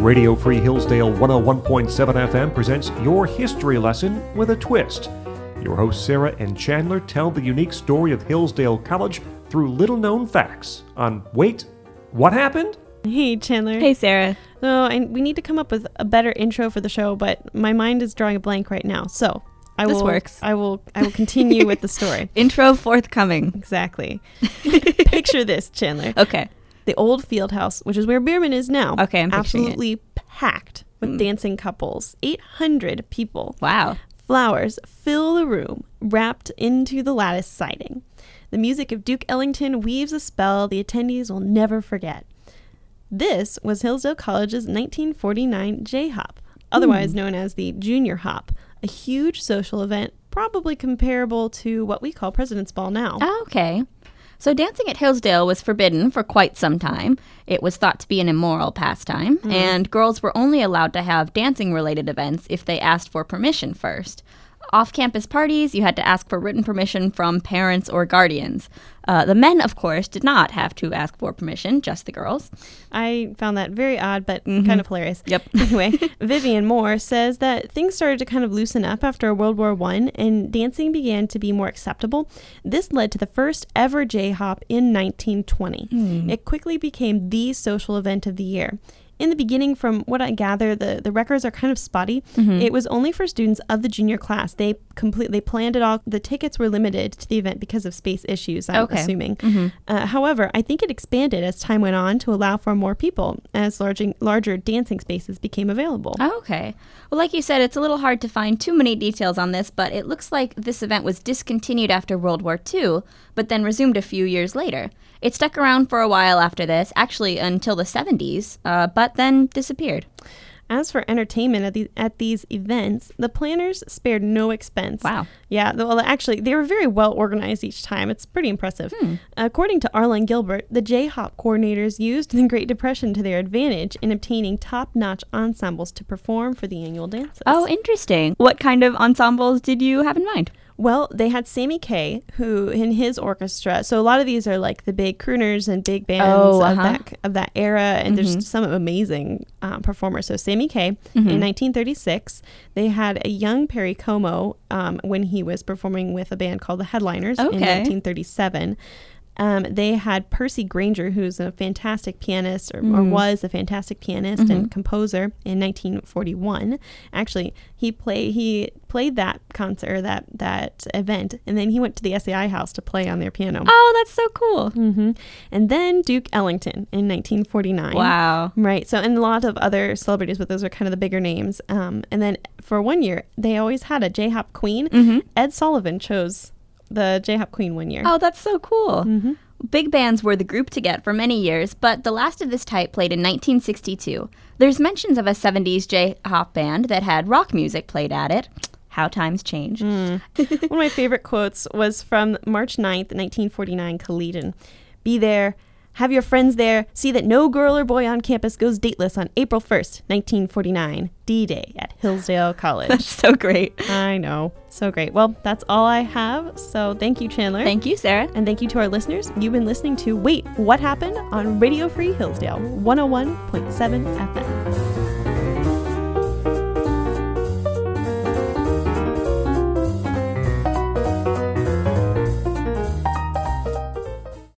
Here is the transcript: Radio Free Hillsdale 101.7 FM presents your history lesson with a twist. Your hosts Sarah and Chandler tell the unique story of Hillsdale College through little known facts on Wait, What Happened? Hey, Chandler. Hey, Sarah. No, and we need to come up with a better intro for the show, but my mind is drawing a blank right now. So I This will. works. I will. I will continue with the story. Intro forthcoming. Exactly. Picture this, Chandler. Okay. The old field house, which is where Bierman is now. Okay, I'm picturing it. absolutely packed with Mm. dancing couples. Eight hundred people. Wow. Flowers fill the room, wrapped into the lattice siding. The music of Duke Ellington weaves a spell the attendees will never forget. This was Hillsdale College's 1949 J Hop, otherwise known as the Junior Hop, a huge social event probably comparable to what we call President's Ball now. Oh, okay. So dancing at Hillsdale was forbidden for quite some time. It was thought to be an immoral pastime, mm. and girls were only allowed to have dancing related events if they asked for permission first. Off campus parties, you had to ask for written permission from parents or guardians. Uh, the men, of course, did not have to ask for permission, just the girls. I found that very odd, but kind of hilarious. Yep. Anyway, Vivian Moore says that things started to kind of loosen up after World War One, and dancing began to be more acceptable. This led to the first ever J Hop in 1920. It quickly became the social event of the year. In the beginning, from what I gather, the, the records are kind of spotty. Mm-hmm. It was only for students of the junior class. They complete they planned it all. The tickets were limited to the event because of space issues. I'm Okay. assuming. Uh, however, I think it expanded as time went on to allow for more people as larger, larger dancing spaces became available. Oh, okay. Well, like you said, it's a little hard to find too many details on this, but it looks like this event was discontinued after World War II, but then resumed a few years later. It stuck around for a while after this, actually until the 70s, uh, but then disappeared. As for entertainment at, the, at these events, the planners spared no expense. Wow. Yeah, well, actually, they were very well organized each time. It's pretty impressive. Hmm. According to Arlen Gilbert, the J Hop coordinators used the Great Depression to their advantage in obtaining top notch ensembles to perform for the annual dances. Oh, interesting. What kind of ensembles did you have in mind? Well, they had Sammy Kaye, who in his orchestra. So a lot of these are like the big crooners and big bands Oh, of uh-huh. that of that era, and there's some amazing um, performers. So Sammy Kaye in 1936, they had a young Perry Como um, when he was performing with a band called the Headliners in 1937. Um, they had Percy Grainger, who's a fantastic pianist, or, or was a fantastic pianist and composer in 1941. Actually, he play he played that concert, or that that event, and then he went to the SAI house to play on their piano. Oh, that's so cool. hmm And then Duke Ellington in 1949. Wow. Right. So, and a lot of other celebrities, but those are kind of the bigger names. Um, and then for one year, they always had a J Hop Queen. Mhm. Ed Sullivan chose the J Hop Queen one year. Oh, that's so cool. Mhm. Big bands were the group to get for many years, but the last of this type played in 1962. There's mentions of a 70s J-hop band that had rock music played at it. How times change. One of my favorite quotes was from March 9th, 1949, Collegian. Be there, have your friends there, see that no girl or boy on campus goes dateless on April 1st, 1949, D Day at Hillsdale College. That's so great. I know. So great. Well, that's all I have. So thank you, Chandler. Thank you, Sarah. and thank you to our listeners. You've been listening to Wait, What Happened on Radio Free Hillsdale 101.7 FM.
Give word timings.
Radio 0.00 0.34
Free 0.34 0.58
Hillsdale 0.60 1.12
101.7 1.12 2.28
FM 2.30 2.54
presents 2.54 2.90
your 3.02 3.26
history 3.26 3.76
lesson 3.78 4.34
with 4.34 4.50
a 4.50 4.56
twist. 4.56 5.10
Your 5.62 5.76
hosts 5.76 6.02
Sarah 6.04 6.34
and 6.38 6.56
Chandler 6.58 7.00
tell 7.00 7.30
the 7.30 7.42
unique 7.42 7.72
story 7.72 8.12
of 8.12 8.22
Hillsdale 8.22 8.78
College 8.78 9.20
through 9.50 9.70
little 9.70 9.98
known 9.98 10.26
facts 10.26 10.84
on 10.96 11.22
Wait, 11.34 11.66
What 12.12 12.32
Happened? 12.32 12.78
Hey, 13.04 13.36
Chandler. 13.36 13.78
Hey, 13.78 13.92
Sarah. 13.92 14.36
No, 14.62 14.86
and 14.86 15.10
we 15.10 15.20
need 15.20 15.36
to 15.36 15.42
come 15.42 15.58
up 15.58 15.70
with 15.70 15.86
a 15.96 16.04
better 16.04 16.32
intro 16.34 16.70
for 16.70 16.80
the 16.80 16.88
show, 16.88 17.14
but 17.14 17.54
my 17.54 17.72
mind 17.74 18.02
is 18.02 18.14
drawing 18.14 18.36
a 18.36 18.40
blank 18.40 18.70
right 18.70 18.84
now. 18.84 19.04
So 19.06 19.42
I 19.78 19.86
This 19.86 19.96
will. 19.96 20.04
works. 20.04 20.38
I 20.42 20.54
will. 20.54 20.82
I 20.94 21.02
will 21.02 21.10
continue 21.10 21.66
with 21.66 21.82
the 21.82 21.88
story. 21.98 22.30
Intro 22.34 22.74
forthcoming. 22.74 23.52
Exactly. 23.54 24.20
Picture 24.62 25.44
this, 25.44 25.68
Chandler. 25.70 26.14
Okay. 26.16 26.48
The 26.90 26.96
old 26.96 27.24
field 27.24 27.52
house, 27.52 27.80
which 27.84 27.96
is 27.96 28.04
where 28.06 28.18
Bierman 28.18 28.52
is 28.52 28.68
now. 28.68 28.96
Okay, 28.98 29.20
I'm 29.22 29.30
picturing 29.30 29.62
it. 29.64 29.66
absolutely 29.68 29.96
packed 30.16 30.82
with 30.98 31.10
Mm. 31.10 31.18
dancing 31.18 31.56
couples. 31.56 32.16
Eight 32.20 32.40
hundred 32.58 33.04
people. 33.10 33.54
Wow. 33.60 33.96
Flowers 34.26 34.80
fill 34.86 35.36
the 35.36 35.46
room, 35.46 35.84
wrapped 36.00 36.50
into 36.56 37.02
the 37.04 37.12
lattice 37.14 37.46
siding. 37.46 38.02
The 38.50 38.58
music 38.58 38.90
of 38.90 39.04
Duke 39.04 39.24
Ellington 39.28 39.80
weaves 39.82 40.12
a 40.12 40.18
spell 40.18 40.66
the 40.66 40.82
attendees 40.82 41.30
will 41.30 41.38
never 41.38 41.80
forget. 41.80 42.26
This 43.10 43.58
was 43.62 43.82
Hillsdale 43.82 44.16
College's 44.16 44.66
1949 44.66 45.84
J 45.84 46.08
Hop, 46.08 46.40
otherwise 46.72 47.14
known 47.14 47.34
as 47.36 47.54
the 47.54 47.70
Junior 47.72 48.16
Hop, 48.16 48.50
a 48.82 48.86
huge 48.88 49.42
social 49.42 49.82
event 49.82 50.12
probably 50.30 50.76
comparable 50.76 51.50
to 51.50 51.84
what 51.84 52.02
we 52.02 52.12
call 52.12 52.30
President's 52.32 52.70
Ball 52.72 52.90
now. 52.90 53.18
Oh, 53.20 53.38
okay. 53.46 53.82
So 54.40 54.54
dancing 54.54 54.88
at 54.88 54.96
Hillsdale 54.96 55.46
was 55.46 55.60
forbidden 55.60 56.10
for 56.10 56.22
quite 56.22 56.56
some 56.56 56.78
time. 56.78 57.18
It 57.46 57.62
was 57.62 57.76
thought 57.76 58.00
to 58.00 58.08
be 58.08 58.22
an 58.22 58.28
immoral 58.28 58.72
pastime, 58.72 59.36
mm. 59.36 59.52
and 59.52 59.90
girls 59.90 60.22
were 60.22 60.34
only 60.34 60.62
allowed 60.62 60.94
to 60.94 61.02
have 61.02 61.34
dancing 61.34 61.74
related 61.74 62.08
events 62.08 62.46
if 62.48 62.64
they 62.64 62.80
asked 62.80 63.10
for 63.10 63.22
permission 63.22 63.74
first. 63.74 64.22
Off 64.72 64.92
campus 64.92 65.26
parties, 65.26 65.74
you 65.74 65.82
had 65.82 65.96
to 65.96 66.06
ask 66.06 66.28
for 66.28 66.38
written 66.38 66.62
permission 66.62 67.10
from 67.10 67.40
parents 67.40 67.88
or 67.88 68.06
guardians. 68.06 68.68
Uh, 69.08 69.24
the 69.24 69.34
men, 69.34 69.60
of 69.60 69.74
course, 69.74 70.06
did 70.06 70.22
not 70.22 70.52
have 70.52 70.74
to 70.76 70.92
ask 70.92 71.16
for 71.18 71.32
permission, 71.32 71.80
just 71.80 72.06
the 72.06 72.12
girls. 72.12 72.50
I 72.92 73.34
found 73.38 73.56
that 73.56 73.72
very 73.72 73.98
odd, 73.98 74.24
but 74.26 74.44
kind 74.44 74.80
of 74.80 74.86
hilarious. 74.86 75.22
Yep. 75.26 75.48
Anyway, 75.60 75.92
Vivian 76.20 76.66
Moore 76.66 76.98
says 76.98 77.38
that 77.38 77.70
things 77.70 77.94
started 77.94 78.18
to 78.18 78.24
kind 78.24 78.44
of 78.44 78.52
loosen 78.52 78.84
up 78.84 79.04
after 79.04 79.32
World 79.34 79.56
War 79.56 79.74
One, 79.74 80.08
and 80.10 80.50
dancing 80.52 80.90
began 80.92 81.26
to 81.28 81.38
be 81.38 81.52
more 81.52 81.68
acceptable. 81.68 82.28
This 82.64 82.92
led 82.92 83.12
to 83.12 83.18
the 83.18 83.26
first 83.26 83.66
ever 83.76 84.04
J 84.04 84.30
Hop 84.30 84.64
in 84.68 84.92
1920. 84.92 85.88
It 86.30 86.44
quickly 86.44 86.76
became 86.76 87.30
the 87.30 87.52
social 87.52 87.96
event 87.96 88.26
of 88.26 88.36
the 88.36 88.44
year. 88.44 88.78
In 89.20 89.28
the 89.28 89.36
beginning, 89.36 89.74
from 89.74 90.00
what 90.04 90.22
I 90.22 90.30
gather, 90.30 90.74
the, 90.74 91.00
the 91.04 91.12
records 91.12 91.44
are 91.44 91.50
kind 91.50 91.70
of 91.70 91.78
spotty. 91.78 92.24
Mm-hmm. 92.36 92.62
It 92.62 92.72
was 92.72 92.86
only 92.86 93.12
for 93.12 93.26
students 93.26 93.60
of 93.68 93.82
the 93.82 93.88
junior 93.88 94.16
class. 94.16 94.54
They 94.54 94.74
complete 95.00 95.32
they 95.32 95.40
planned 95.40 95.74
it 95.76 95.82
all. 95.82 96.00
The 96.06 96.20
tickets 96.20 96.58
were 96.58 96.68
limited 96.68 97.12
to 97.14 97.28
the 97.28 97.38
event 97.38 97.58
because 97.58 97.84
of 97.86 97.92
space 97.94 98.24
issues. 98.28 98.68
I'm 98.68 98.84
Okay. 98.84 99.00
assuming. 99.00 99.38
Uh, 99.88 100.06
however, 100.06 100.50
I 100.54 100.62
think 100.62 100.82
it 100.82 100.90
expanded 100.90 101.42
as 101.42 101.58
time 101.58 101.80
went 101.80 101.96
on 101.96 102.18
to 102.20 102.32
allow 102.32 102.56
for 102.58 102.74
more 102.76 102.94
people 102.94 103.40
as 103.54 103.80
larger, 103.80 104.12
larger 104.20 104.56
dancing 104.56 105.00
spaces 105.00 105.38
became 105.38 105.68
available. 105.70 106.14
Oh, 106.20 106.38
okay. 106.38 106.74
Well, 107.10 107.18
like 107.18 107.32
you 107.32 107.42
said, 107.42 107.60
it's 107.62 107.76
a 107.76 107.80
little 107.80 107.98
hard 107.98 108.20
to 108.20 108.28
find 108.28 108.60
too 108.60 108.74
many 108.74 108.94
details 108.94 109.38
on 109.38 109.52
this, 109.52 109.70
but 109.70 109.92
it 109.92 110.06
looks 110.06 110.30
like 110.30 110.54
this 110.54 110.82
event 110.82 111.02
was 111.04 111.18
discontinued 111.18 111.90
after 111.90 112.16
World 112.18 112.42
War 112.42 112.60
II, 112.72 113.00
but 113.34 113.48
then 113.48 113.64
resumed 113.64 113.96
a 113.96 114.02
few 114.02 114.24
years 114.24 114.54
later. 114.54 114.90
It 115.22 115.34
stuck 115.34 115.58
around 115.58 115.88
for 115.88 116.00
a 116.00 116.08
while 116.08 116.38
after 116.38 116.64
this, 116.66 116.92
actually 116.96 117.38
until 117.38 117.76
the 117.76 117.84
70s, 117.84 118.58
uh, 118.64 118.86
but 118.88 119.16
then 119.16 119.46
disappeared. 119.46 120.06
As 120.70 120.92
for 120.92 121.04
entertainment 121.08 121.64
at, 121.64 121.74
the, 121.74 121.90
at 121.96 122.18
these 122.18 122.46
events, 122.48 123.10
the 123.18 123.28
planners 123.28 123.82
spared 123.88 124.22
no 124.22 124.52
expense. 124.52 125.02
Wow. 125.02 125.26
Yeah, 125.48 125.72
well, 125.74 125.98
actually, 125.98 126.40
they 126.40 126.54
were 126.54 126.62
very 126.62 126.86
well 126.86 127.12
organized 127.12 127.64
each 127.64 127.82
time. 127.82 128.08
It's 128.08 128.24
pretty 128.24 128.48
impressive. 128.48 128.94
Hmm. 128.96 129.16
According 129.36 129.80
to 129.80 129.90
Arlen 129.92 130.26
Gilbert, 130.26 130.66
the 130.70 130.80
J 130.80 131.08
Hop 131.08 131.36
coordinators 131.36 131.98
used 131.98 132.30
the 132.30 132.46
Great 132.46 132.68
Depression 132.68 133.12
to 133.14 133.22
their 133.22 133.40
advantage 133.40 133.96
in 134.00 134.12
obtaining 134.12 134.58
top 134.58 134.94
notch 134.94 135.24
ensembles 135.34 135.90
to 135.92 136.04
perform 136.04 136.54
for 136.54 136.68
the 136.68 136.84
annual 136.84 137.08
dances. 137.08 137.42
Oh, 137.46 137.66
interesting. 137.66 138.34
What 138.38 138.60
kind 138.60 138.84
of 138.84 138.94
ensembles 138.94 139.60
did 139.60 139.82
you 139.82 140.04
have 140.04 140.16
in 140.16 140.24
mind? 140.24 140.52
Well, 140.80 141.08
they 141.12 141.28
had 141.28 141.46
Sammy 141.46 141.78
Kaye, 141.78 142.22
who 142.34 142.68
in 142.70 142.92
his 142.92 143.18
orchestra. 143.18 143.84
So 143.84 144.00
a 144.00 144.02
lot 144.02 144.18
of 144.18 144.24
these 144.24 144.46
are 144.46 144.56
like 144.56 144.84
the 144.84 144.94
big 144.94 145.18
crooners 145.18 145.68
and 145.68 145.84
big 145.84 146.06
bands 146.06 146.24
Oh, 146.34 146.62
of 146.62 146.78
uh-huh. 146.78 146.82
that 146.82 147.18
of 147.22 147.34
that 147.34 147.50
era, 147.54 147.82
and 148.02 148.16
there's 148.16 148.48
some 148.48 148.64
amazing 148.64 149.44
um, 149.60 149.82
performers. 149.82 150.24
So 150.26 150.36
Sammy 150.36 150.68
Kaye 150.68 150.96
in 151.14 151.24
1936, 151.40 152.40
they 152.72 152.88
had 152.88 153.20
a 153.26 153.28
young 153.28 153.66
Perry 153.66 153.94
Como 153.94 154.56
um, 154.70 154.98
when 155.04 155.24
he 155.24 155.42
was 155.42 155.62
performing 155.62 156.14
with 156.14 156.32
a 156.32 156.36
band 156.36 156.62
called 156.62 156.80
the 156.80 156.84
Headliners 156.84 157.38
in 157.38 157.44
1937. 157.46 158.76
Um, 159.40 159.62
they 159.70 159.94
had 159.94 160.28
Percy 160.28 160.62
Grainger, 160.64 161.10
who's 161.10 161.40
a 161.40 161.50
fantastic 161.52 162.20
pianist, 162.20 162.70
or, 162.74 162.80
or 162.80 163.02
was 163.02 163.42
a 163.42 163.48
fantastic 163.48 163.98
pianist 164.00 164.50
and 164.50 164.70
composer 164.70 165.32
in 165.46 165.58
1941. 165.58 166.78
Actually, 167.12 167.54
he 167.74 167.90
play 167.90 168.30
he 168.30 168.70
played 168.88 169.16
that 169.16 169.40
concert, 169.54 169.88
or 169.90 170.02
that 170.02 170.26
that 170.34 170.86
event, 170.94 171.34
and 171.46 171.56
then 171.56 171.70
he 171.70 171.80
went 171.80 171.96
to 171.96 172.02
the 172.02 172.18
SAI 172.18 172.48
house 172.48 172.72
to 172.74 172.82
play 172.82 173.08
on 173.08 173.18
their 173.18 173.30
piano. 173.30 173.64
Oh, 173.66 173.92
that's 173.96 174.12
so 174.12 174.28
cool. 174.34 174.70
hmm 174.70 175.12
And 175.50 175.68
then 175.70 176.02
Duke 176.02 176.28
Ellington 176.34 176.86
in 176.92 177.08
1949. 177.08 177.94
Wow. 177.96 178.52
Right. 178.56 178.86
So, 178.88 178.98
and 178.98 179.16
a 179.16 179.20
lot 179.22 179.44
of 179.44 179.56
other 179.56 179.96
celebrities, 179.96 180.36
but 180.38 180.48
those 180.48 180.62
are 180.62 180.68
kind 180.68 180.86
of 180.86 180.90
the 180.90 180.96
bigger 180.98 181.18
names. 181.20 181.60
Um, 181.70 182.04
and 182.10 182.20
then 182.20 182.36
for 182.60 182.82
one 182.82 183.02
year, 183.02 183.24
they 183.38 183.56
always 183.56 183.84
had 183.84 184.02
a 184.02 184.10
J 184.10 184.28
Hop 184.28 184.52
Queen. 184.52 184.88
Mhm. 184.88 185.22
Ed 185.36 185.52
Sullivan 185.54 185.98
chose 185.98 186.52
the 186.90 187.20
J 187.22 187.36
Hop 187.36 187.50
Queen 187.52 187.74
one 187.74 187.90
year. 187.90 188.02
Oh, 188.04 188.18
that's 188.18 188.40
so 188.40 188.58
cool. 188.58 189.04
Mhm. 189.06 189.36
Big 189.70 189.90
bands 189.90 190.22
were 190.24 190.36
the 190.36 190.44
group 190.44 190.70
to 190.70 190.80
get 190.80 191.04
for 191.04 191.12
many 191.12 191.38
years, 191.40 191.74
but 191.74 192.02
the 192.02 192.10
last 192.10 192.40
of 192.40 192.50
this 192.50 192.64
type 192.64 192.92
played 192.92 193.12
in 193.12 193.20
1962. 193.20 194.30
There's 194.58 194.80
mentions 194.80 195.18
of 195.18 195.26
a 195.26 195.34
70s 195.34 195.86
J-hop 195.86 196.54
band 196.54 196.86
that 196.86 197.02
had 197.02 197.28
rock 197.28 197.52
music 197.52 197.86
played 197.86 198.12
at 198.12 198.30
it. 198.30 198.48
How 198.94 199.06
times 199.06 199.42
change. 199.42 199.82
One 199.82 200.20
of 200.36 200.70
my 200.70 200.88
favorite 200.88 201.22
quotes 201.22 201.68
was 201.72 202.02
from 202.02 202.38
March 202.46 202.76
9th, 202.76 203.12
1949, 203.14 203.98
Collegian. 203.98 204.54
Be 205.04 205.16
there, 205.18 205.54
have 205.94 206.12
your 206.12 206.22
friends 206.22 206.56
there, 206.56 206.86
see 206.94 207.12
that 207.12 207.24
no 207.24 207.48
girl 207.48 207.76
or 207.76 207.84
boy 207.84 208.06
on 208.06 208.20
campus 208.20 208.56
goes 208.56 208.78
dateless 208.78 209.18
on 209.18 209.28
April 209.36 209.60
1st, 209.60 210.02
1949, 210.08 211.10
D 211.26 211.46
Day 211.46 211.72
at 211.76 211.92
Hillsdale 211.98 212.54
College. 212.54 212.88
That's 212.90 213.06
so 213.06 213.34
great. 213.34 213.72
I 213.90 214.18
know. 214.18 214.52
So 214.68 214.90
great. 214.90 215.12
Well, 215.12 215.34
that's 215.42 215.64
all 215.68 215.84
I 215.84 216.00
have. 216.00 216.58
So 216.58 216.94
thank 216.94 217.20
you, 217.20 217.28
Chandler. 217.28 217.64
Thank 217.64 217.84
you, 217.84 217.96
Sarah. 217.96 218.28
and 218.34 218.46
thank 218.46 218.62
you 218.62 218.68
to 218.68 218.78
our 218.78 218.88
listeners. 218.88 219.32
You've 219.38 219.52
been 219.52 219.66
listening 219.66 219.96
to 219.96 220.16
Wait, 220.16 220.46
What 220.56 220.78
Happened 220.78 221.16
on 221.32 221.58
Radio 221.58 221.88
Free 221.88 222.12
Hillsdale 222.12 222.58
101.7 222.58 223.72
FM. 224.16 224.89